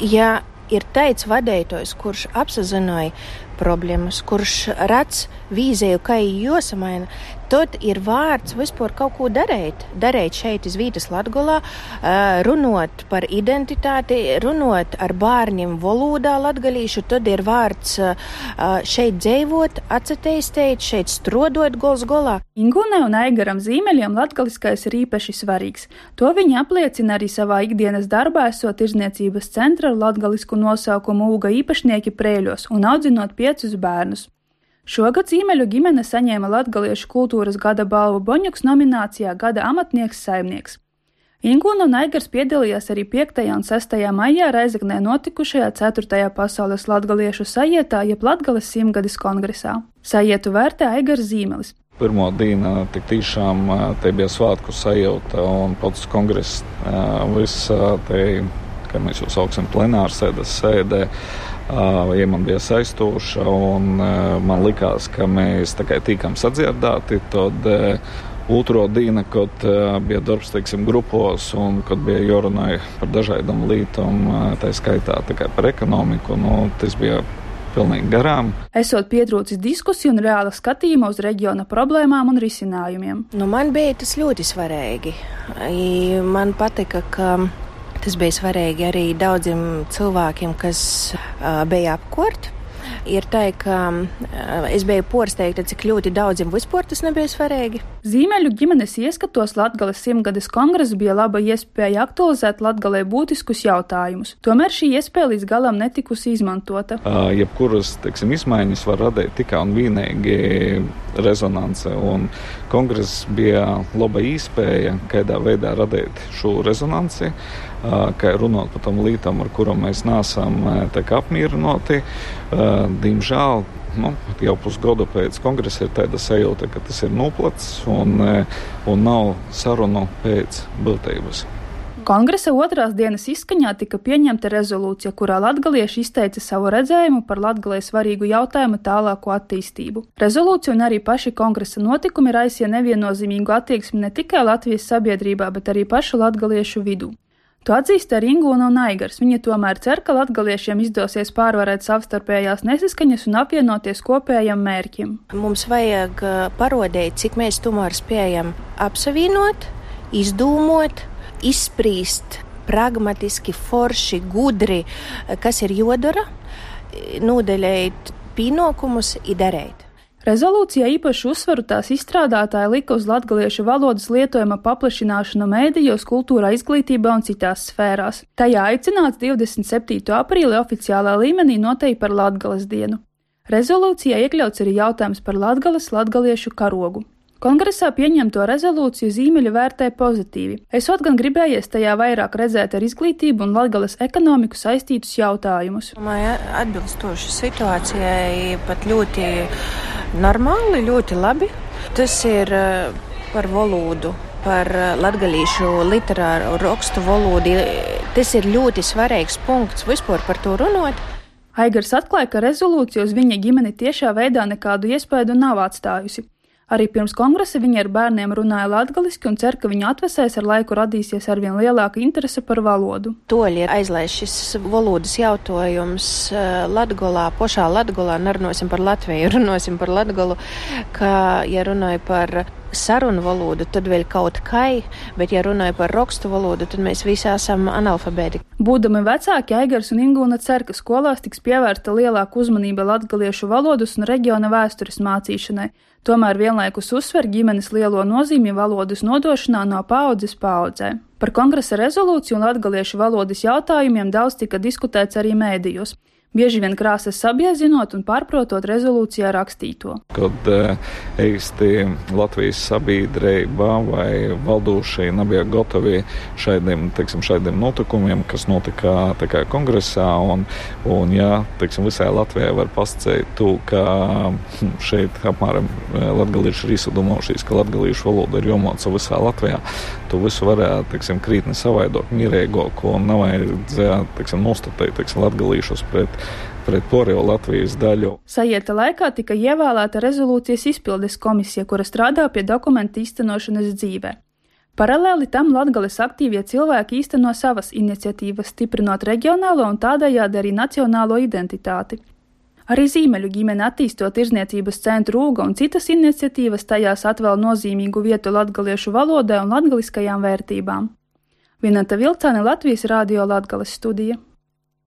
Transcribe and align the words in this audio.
Ja 0.00 0.40
ir 0.72 0.84
teicis 0.94 1.28
vadītājs, 1.28 1.92
kurš 2.00 2.26
apzināja 2.32 3.12
problēmas, 3.60 4.22
kurš 4.26 4.70
redz 4.90 5.26
vīzēju, 5.52 6.00
kā 6.06 6.16
jāsamaina, 6.22 7.10
tad 7.50 7.74
ir 7.82 7.98
vārds 8.06 8.54
vispār 8.54 8.92
kaut 8.94 9.16
ko 9.18 9.26
darīt. 9.32 9.74
Darīt 9.98 10.36
šeit 10.38 10.68
uz 10.70 10.76
vītas 10.78 11.08
Latgolā, 11.10 11.56
runot 12.46 13.02
par 13.10 13.26
identitāti, 13.26 14.20
runot 14.44 14.94
ar 15.02 15.14
bērniem 15.18 15.74
valodā 15.82 16.36
latgalīšu, 16.44 17.02
tad 17.10 17.26
ir 17.26 17.42
vārds 17.42 17.96
šeit 18.86 19.18
dzīvot, 19.18 19.82
atsateistēt, 19.90 20.78
šeit 20.78 21.10
strodot 21.10 21.74
gols 21.80 22.06
golā. 22.06 22.38
Ingūnai 22.60 23.02
un 23.02 23.18
Aigaram 23.18 23.58
zīmeļiem 23.62 24.14
latgaliskais 24.14 24.86
ir 24.86 25.00
īpaši 25.02 25.34
svarīgs. 25.40 25.88
To 26.20 26.30
viņi 26.36 26.58
apliecina 26.60 27.16
arī 27.18 27.26
savā 27.32 27.64
ikdienas 27.66 28.06
darbā, 28.10 28.46
esot 28.52 28.78
tirzniecības 28.78 29.50
centra 29.56 29.90
latgalisku 29.90 30.54
nosaukumu 30.60 31.32
Ūga 31.34 31.50
īpašnieki 31.58 32.14
prēļos 32.14 32.68
un 32.70 32.86
audzinot 32.92 33.34
piecus 33.50 33.74
bērnus. 33.76 34.28
Šogad 34.90 35.30
Zīmeļu 35.30 35.66
ģimene 35.70 36.02
saņēma 36.06 36.48
Latgaliešu 36.50 37.08
kultūras 37.10 37.58
gada 37.60 37.84
balvu 37.84 38.22
Boņuks 38.26 38.64
nominācijā 38.66 39.34
Gada 39.38 39.66
amatnieks 39.68 40.22
saimnieks. 40.24 40.78
Ingūna 41.40 41.86
un 41.88 41.94
Aigars 41.96 42.28
piedalījās 42.28 42.90
arī 42.92 43.06
5. 43.08 43.38
un 43.54 43.62
6. 43.64 43.94
maijā 44.12 44.50
Reizeknē 44.52 44.98
notikušajā 45.00 45.70
4. 45.78 46.30
pasaules 46.36 46.84
latgaliešu 46.90 47.46
sajietā, 47.48 48.02
jeb 48.04 48.22
Latgales 48.22 48.68
simtgadis 48.68 49.16
kongresā. 49.20 49.78
Sajietu 50.02 50.52
vērtē 50.52 50.90
Aigars 50.98 51.30
Zīmelis. 51.30 51.74
Pirmā 52.00 52.30
diena 52.36 52.86
tik 52.92 53.06
tiešām 53.08 53.70
te 54.02 54.12
bija 54.16 54.28
svētku 54.32 54.72
sajūta 54.72 55.44
un 55.44 55.76
pats 55.80 56.06
kongress 56.12 56.64
viss 57.36 57.70
te, 58.08 58.24
kā 58.90 59.00
mēs 59.00 59.22
jau 59.22 59.30
saucam, 59.32 59.68
plenārsēdes 59.72 60.58
sēdē. 60.60 61.06
Bija 62.46 62.58
saistoša, 62.58 63.44
un 63.48 63.96
man 64.46 64.64
likās, 64.64 65.08
ka 65.08 65.26
mēs 65.26 65.76
tikai 65.78 66.00
tikām 66.00 66.36
sadzirdēti. 66.36 67.20
Tad 67.30 67.70
otro 68.50 68.86
dienu, 68.88 69.24
kad 69.30 69.66
bija 70.06 70.20
darbs 70.20 70.50
teiksim, 70.50 70.84
grupos 70.84 71.52
un 71.54 71.82
kad 71.86 71.98
bija 71.98 72.18
jārunā 72.18 72.80
par 72.98 73.08
dažādām 73.14 73.68
lietām, 73.70 74.56
tā 74.60 74.72
skaitā 74.74 75.22
par 75.56 75.70
ekonomiku, 75.70 76.36
nu, 76.36 76.70
tas 76.80 76.96
bija 76.98 77.22
pilnīgi 77.70 78.10
garām. 78.10 78.50
Esot 78.74 79.06
pietrūcis 79.12 79.60
diskusiju 79.62 80.10
un 80.16 80.22
reāla 80.24 80.50
skatījuma 80.50 81.10
uz 81.12 81.20
reģiona 81.22 81.62
problēmām 81.70 82.32
un 82.32 82.40
risinājumiem. 82.42 83.24
Nu, 83.38 83.46
man 83.46 83.70
bija 83.70 83.94
tas 84.02 84.16
ļoti 84.18 84.46
svarīgi. 84.46 85.14
Man 86.26 86.54
patika, 86.58 87.04
ka 87.14 87.36
Tas 88.00 88.16
bija 88.16 88.32
svarīgi 88.32 88.86
arī 88.88 89.04
daudziem 89.18 89.84
cilvēkiem, 89.92 90.56
kas 90.60 90.80
uh, 91.12 91.62
bija 91.68 91.98
apkārt. 91.98 92.48
Ir 93.08 93.24
tā, 93.32 93.42
ka 93.60 93.76
uh, 93.92 94.68
es 94.72 94.86
biju 94.88 95.04
porsteigta, 95.12 95.64
cik 95.68 95.84
ļoti 95.88 96.12
daudziem 96.16 96.48
vispār 96.52 96.88
tas 96.88 97.02
nebija 97.04 97.28
svarīgi. 97.28 97.82
Zīmeļu 98.08 98.54
ģimenes 98.56 98.96
ieskatos 99.02 99.52
Latgales 99.58 100.00
simtgades 100.00 100.48
kongresa 100.52 100.96
bija 101.00 101.16
laba 101.18 101.42
iespēja 101.44 102.06
aktualizēt 102.06 102.62
Latgalē 102.64 103.02
būtiskus 103.08 103.66
jautājumus. 103.66 104.34
Tomēr 104.44 104.72
šī 104.72 104.94
iespēja 104.96 105.34
līdz 105.34 105.46
galam 105.50 105.80
netikusi 105.80 106.32
izmantota. 106.38 107.00
Uh, 107.04 107.28
jebkuras, 107.36 107.98
teiksim, 108.04 108.32
izmaiņas 108.36 108.86
var 108.88 109.04
radīt 109.08 109.36
tikai 109.42 109.60
un 109.60 109.76
vienīgi 109.76 110.40
rezonance, 111.18 111.90
un 111.90 112.28
kongress 112.70 113.24
bija 113.36 113.80
laba 113.98 114.22
iespēja, 114.24 114.96
kādā 115.10 115.40
veidā 115.42 115.74
radīt 115.78 116.24
šo 116.38 116.60
rezonanci 116.66 117.32
kā 118.20 118.32
runāt 118.36 118.72
par 118.74 118.82
tam 118.84 119.00
lītam, 119.04 119.40
ar 119.40 119.48
kuru 119.56 119.74
mēs 119.78 120.04
nesam 120.04 120.66
apmierināti. 121.20 122.02
Diemžēl 122.50 123.64
nu, 124.00 124.12
jau 124.44 124.56
pusgadu 124.60 125.06
pēc 125.10 125.40
kongresa 125.42 125.86
ir 125.86 125.94
tāda 125.96 126.20
sajūta, 126.20 126.68
ka 126.70 126.82
tas 126.86 127.02
ir 127.06 127.14
noplats 127.14 127.80
un, 127.90 128.20
un 128.86 129.08
nav 129.08 129.34
sarunu 129.50 130.06
pēc 130.24 130.64
būtības. 130.84 131.46
Kongresa 132.10 132.50
otrās 132.58 132.90
dienas 132.98 133.28
izskaņā 133.30 133.70
tika 133.78 133.98
pieņemta 134.02 134.50
rezolūcija, 134.50 135.12
kurā 135.14 135.36
latgalieši 135.44 136.00
izteica 136.02 136.40
savu 136.42 136.72
redzējumu 136.74 137.20
par 137.28 137.38
latgalē 137.38 137.76
svarīgu 137.86 138.26
jautājumu 138.26 138.80
tālāko 138.82 139.30
attīstību. 139.30 140.02
Rezolūcija 140.18 140.74
un 140.74 140.82
arī 140.88 140.98
paši 141.06 141.30
kongresa 141.38 141.78
notikumi 141.78 142.32
raisīja 142.34 142.66
neviennozīmīgu 142.72 143.54
attieksmi 143.54 144.02
ne 144.02 144.10
tikai 144.16 144.42
Latvijas 144.42 144.88
sabiedrībā, 144.90 145.52
bet 145.54 145.70
arī 145.70 145.84
pašu 145.92 146.18
latgaliešu 146.18 146.82
vidū. 146.88 147.12
To 147.68 147.76
atzīst 147.76 148.10
arī 148.18 148.32
Ingūna 148.34 148.72
un 148.72 148.80
Aigars. 148.88 149.20
Viņa 149.22 149.38
tomēr 149.46 149.78
cer, 149.78 150.02
ka 150.02 150.16
latgaliešiem 150.16 150.82
izdosies 150.82 151.30
pārvarēt 151.36 151.86
savstarpējās 151.86 152.66
nesaskaņas 152.66 153.28
un 153.30 153.38
apvienoties 153.44 154.02
kopējam 154.02 154.66
mērķim. 154.66 155.14
Mums 155.38 155.68
vajag 155.70 156.26
uh, 156.26 156.42
parodēt, 156.58 157.22
cik 157.22 157.38
mēs 157.38 157.62
tomēr 157.62 157.94
spējam 157.94 158.50
apsavienot, 158.82 159.70
izdomot, 160.10 161.06
izsprīst 161.46 162.40
pragmatiski, 162.70 163.52
forši, 163.52 164.22
gudri, 164.30 164.84
kas 165.42 165.62
ir 165.66 165.74
jodara, 165.74 166.26
nodeļēt 167.24 168.12
pienākumus, 168.38 169.16
idarēt. 169.28 169.86
Rezolūcijā 170.20 170.84
īpašu 170.98 171.30
uzsvaru 171.32 171.62
tās 171.64 171.88
izstrādātāja 171.94 172.68
lika 172.68 172.92
uz 172.98 173.06
latgaliešu 173.08 173.64
valodas 173.64 174.10
lietojuma 174.12 174.58
paplašināšanu 174.60 175.46
mēdījos, 175.48 176.04
kultūrā, 176.04 176.50
izglītībā 176.52 177.14
un 177.16 177.24
citās 177.24 177.70
sfērās. 177.70 178.20
Tajā 178.36 178.66
aicināts 178.74 179.16
27. 179.22 180.12
aprīli 180.18 180.58
oficiālā 180.60 181.16
līmenī 181.22 181.56
noteikt 181.62 182.02
par 182.02 182.12
Latgales 182.12 182.68
dienu. 182.68 183.00
Rezolūcijā 183.48 184.20
iekļauts 184.26 184.60
arī 184.60 184.76
jautājums 184.76 185.24
par 185.24 185.40
Latgales 185.40 185.88
latgaliešu 185.90 186.52
karogu. 186.52 187.06
Kongresā 187.40 187.88
pieņemto 187.96 188.42
rezolūciju 188.44 189.12
zīmeļu 189.16 189.50
vērtē 189.54 189.86
pozitīvi. 189.96 190.58
Esot 190.76 191.00
gan 191.00 191.14
gribējies 191.16 191.70
tajā 191.72 191.94
vairāk 191.96 192.34
redzēt 192.36 192.74
ar 192.76 192.84
izglītību 192.84 193.46
un 193.46 193.54
latgales 193.56 193.94
ekonomiku 194.04 194.58
saistītus 194.60 195.14
jautājumus. 195.16 195.94
Domāju, 195.96 196.34
atbilstoši 196.60 197.30
situācijai 197.32 198.58
pat 198.68 198.84
ļoti 198.90 199.28
normāli, 200.20 200.82
ļoti 200.84 201.16
labi. 201.16 201.48
Tas 201.96 202.18
ir 202.28 202.52
par 203.30 203.48
valodu, 203.48 204.10
par 204.44 204.68
latgalīšu 205.00 205.70
literāru 205.88 206.58
rakstu 206.60 207.00
valodu. 207.06 207.54
Tas 208.18 208.34
ir 208.36 208.50
ļoti 208.52 208.84
svarīgs 208.84 209.38
punkts 209.46 209.88
vispār 209.88 210.20
par 210.26 210.42
to 210.44 210.58
runāt. 210.60 211.00
Aigars 211.56 211.94
atklāja, 211.96 212.28
ka 212.34 212.44
rezolūcija 212.44 213.08
uz 213.08 213.16
viņa 213.16 213.40
ģimeni 213.40 213.72
tiešā 213.80 214.12
veidā 214.12 214.44
nekādu 214.52 214.92
iespēju 214.92 215.38
nav 215.40 215.64
atstājusi. 215.64 216.26
Arī 216.70 216.86
pirms 216.86 217.10
kongresa 217.18 217.58
viņa 217.58 217.80
ar 217.82 217.88
bērniem 217.90 218.30
runāja 218.38 218.68
latgaliski 218.70 219.26
un 219.26 219.34
cer, 219.40 219.56
ka 219.58 219.66
viņu 219.70 219.88
atvesēs 219.88 220.38
ar 220.38 220.46
laiku 220.46 220.76
radīsies 220.78 221.26
arvien 221.32 221.56
lielāka 221.58 221.98
interese 221.98 222.44
par 222.46 222.60
valodu. 222.62 223.16
Toļi 223.32 223.64
ir 223.64 223.72
aizlaiž 223.74 224.20
šis 224.20 224.36
valodas 224.62 225.16
jautājums 225.18 226.06
eh, 226.30 226.68
Latgolā, 226.70 227.26
pošā 227.40 227.66
Latgolā, 227.74 228.20
nerunāsim 228.22 228.70
par 228.70 228.84
Latviju, 228.86 229.32
runāsim 229.36 229.80
par 229.82 229.90
Latgolu, 229.90 230.38
ka, 230.94 231.42
ja 231.50 231.66
runāja 231.66 232.02
par 232.06 232.36
sarunu 232.70 233.26
valodu, 233.26 233.66
tad 233.66 233.90
vēl 233.90 234.06
kaut 234.06 234.38
kai, 234.46 234.84
bet, 235.18 235.34
ja 235.34 235.42
runāju 235.42 235.74
par 235.82 235.90
rakstu 235.98 236.30
valodu, 236.30 236.70
tad 236.70 236.86
mēs 236.86 237.02
visi 237.08 237.26
esam 237.34 237.66
analfabēti. 237.72 238.44
Būdami 238.60 239.00
vecāki, 239.00 239.54
Aigars 239.56 239.88
un 239.94 240.02
Ingūna 240.04 240.36
cer, 240.44 240.66
ka 240.68 240.74
skolās 240.76 241.22
tiks 241.24 241.40
pievērsta 241.40 241.94
lielāka 241.96 242.42
uzmanība 242.42 242.84
latgaliešu 242.84 243.46
valodas 243.48 243.94
un 243.96 244.04
reģiona 244.10 244.50
vēstures 244.52 245.00
mācīšanai, 245.00 245.70
tomēr 246.04 246.36
vienlaikus 246.36 246.92
uzsver 246.98 247.24
ģimenes 247.32 247.70
lielo 247.72 248.04
nozīmi 248.04 248.52
valodas 248.52 249.00
nodošanā 249.00 249.64
no 249.70 249.80
paudzes 249.88 250.36
paudzē. 250.36 250.90
Par 251.16 251.32
kongresa 251.32 251.80
rezolūciju 251.80 252.36
un 252.36 252.44
latgaliešu 252.44 253.00
valodas 253.00 253.40
jautājumiem 253.46 254.12
daudz 254.12 254.36
tika 254.42 254.60
diskutēts 254.60 255.16
arī 255.16 255.32
mēdījos 255.40 255.96
bieži 256.36 256.60
vien 256.62 256.76
krāsas 256.78 257.18
sabiezinot 257.18 257.96
un 257.96 258.04
pārprotot 258.06 258.62
rezolūcijā 258.68 259.32
rakstīto. 259.34 259.96
Kad 260.14 260.50
īsti 261.18 261.70
Latvijas 262.14 262.60
sabiedrība 262.70 263.70
vai 263.88 264.12
valdošie 264.46 265.08
nebija 265.14 265.42
gatavi 265.50 266.04
šādiem, 266.38 266.88
teiksim, 266.94 267.24
šādiem 267.26 267.58
notikumiem, 267.58 268.22
kas 268.30 268.46
notika 268.50 269.16
kā, 269.18 269.42
kongresā, 269.50 270.06
un, 270.22 270.46
un 270.86 271.14
ja 271.16 271.42
teiksim, 271.58 271.88
visai 271.90 272.10
Latvijai 272.14 272.52
var 272.60 272.70
pasakīt 272.76 273.34
to, 273.38 273.56
ka 273.66 273.82
hm, 274.60 274.76
šeit 274.86 275.18
apmēram 275.26 275.66
latgalieši 276.20 276.68
ir 276.68 276.76
izsadomājušies, 276.78 277.46
ka 277.46 277.58
latgaliešu 277.58 278.06
valoda 278.06 278.38
ir 278.38 278.52
jomāca 278.52 278.94
visā 278.94 279.18
Latvijā, 279.18 279.58
to 280.12 280.22
visu 280.22 280.46
varētu, 280.46 280.92
teiksim, 280.94 281.18
krītni 281.22 281.58
savaidot, 281.58 282.14
mierīgāk 282.14 282.86
un 282.86 283.10
nav 283.10 283.24
vajadzētu, 283.24 284.40
nostatīt, 284.40 284.94
teiksim, 284.98 285.24
latgalīšus 285.26 285.84
pret 285.90 286.19
pret 286.66 286.84
pārējo 286.90 287.22
Latvijas 287.26 287.76
daļu. 287.80 288.16
Sajieta 288.26 288.76
laikā 288.76 289.10
tika 289.16 289.34
ievēlēta 289.34 290.02
rezolūcijas 290.04 290.66
izpildes 290.74 291.18
komisija, 291.18 291.66
kura 291.66 291.86
strādā 291.86 292.28
pie 292.32 292.44
dokumenta 292.46 293.00
īstenošanas 293.00 293.72
dzīvē. 293.74 294.12
Paralēli 294.78 295.26
tam 295.28 295.50
Latgales 295.52 295.98
aktīvie 296.00 296.40
cilvēki 296.46 297.00
īsteno 297.02 297.32
savas 297.36 297.72
iniciatīvas, 297.76 298.52
stiprinot 298.54 299.02
reģionālo 299.04 299.66
un 299.66 299.76
tādējādi 299.82 300.40
arī 300.40 300.54
nacionālo 300.56 301.18
identitāti. 301.20 301.98
Arī 302.70 302.86
zīmeļu 302.86 303.28
ģimene 303.34 303.64
attīstot 303.66 304.14
tirzniecības 304.14 304.78
centru 304.84 305.18
Rūga 305.18 305.42
un 305.48 305.56
citas 305.58 305.90
iniciatīvas 305.90 306.68
tajās 306.70 307.02
atvēl 307.12 307.40
nozīmīgu 307.42 308.04
vietu 308.04 308.30
latgaliešu 308.30 308.94
valodai 308.94 309.42
un 309.42 309.50
latgaliskajām 309.56 310.22
vērtībām. 310.22 310.88
Vienanta 311.60 311.98
Vilcāne 311.98 312.44
Latvijas 312.46 312.86
Rādio 312.88 313.26
Latgales 313.26 313.74
studija. 313.74 314.16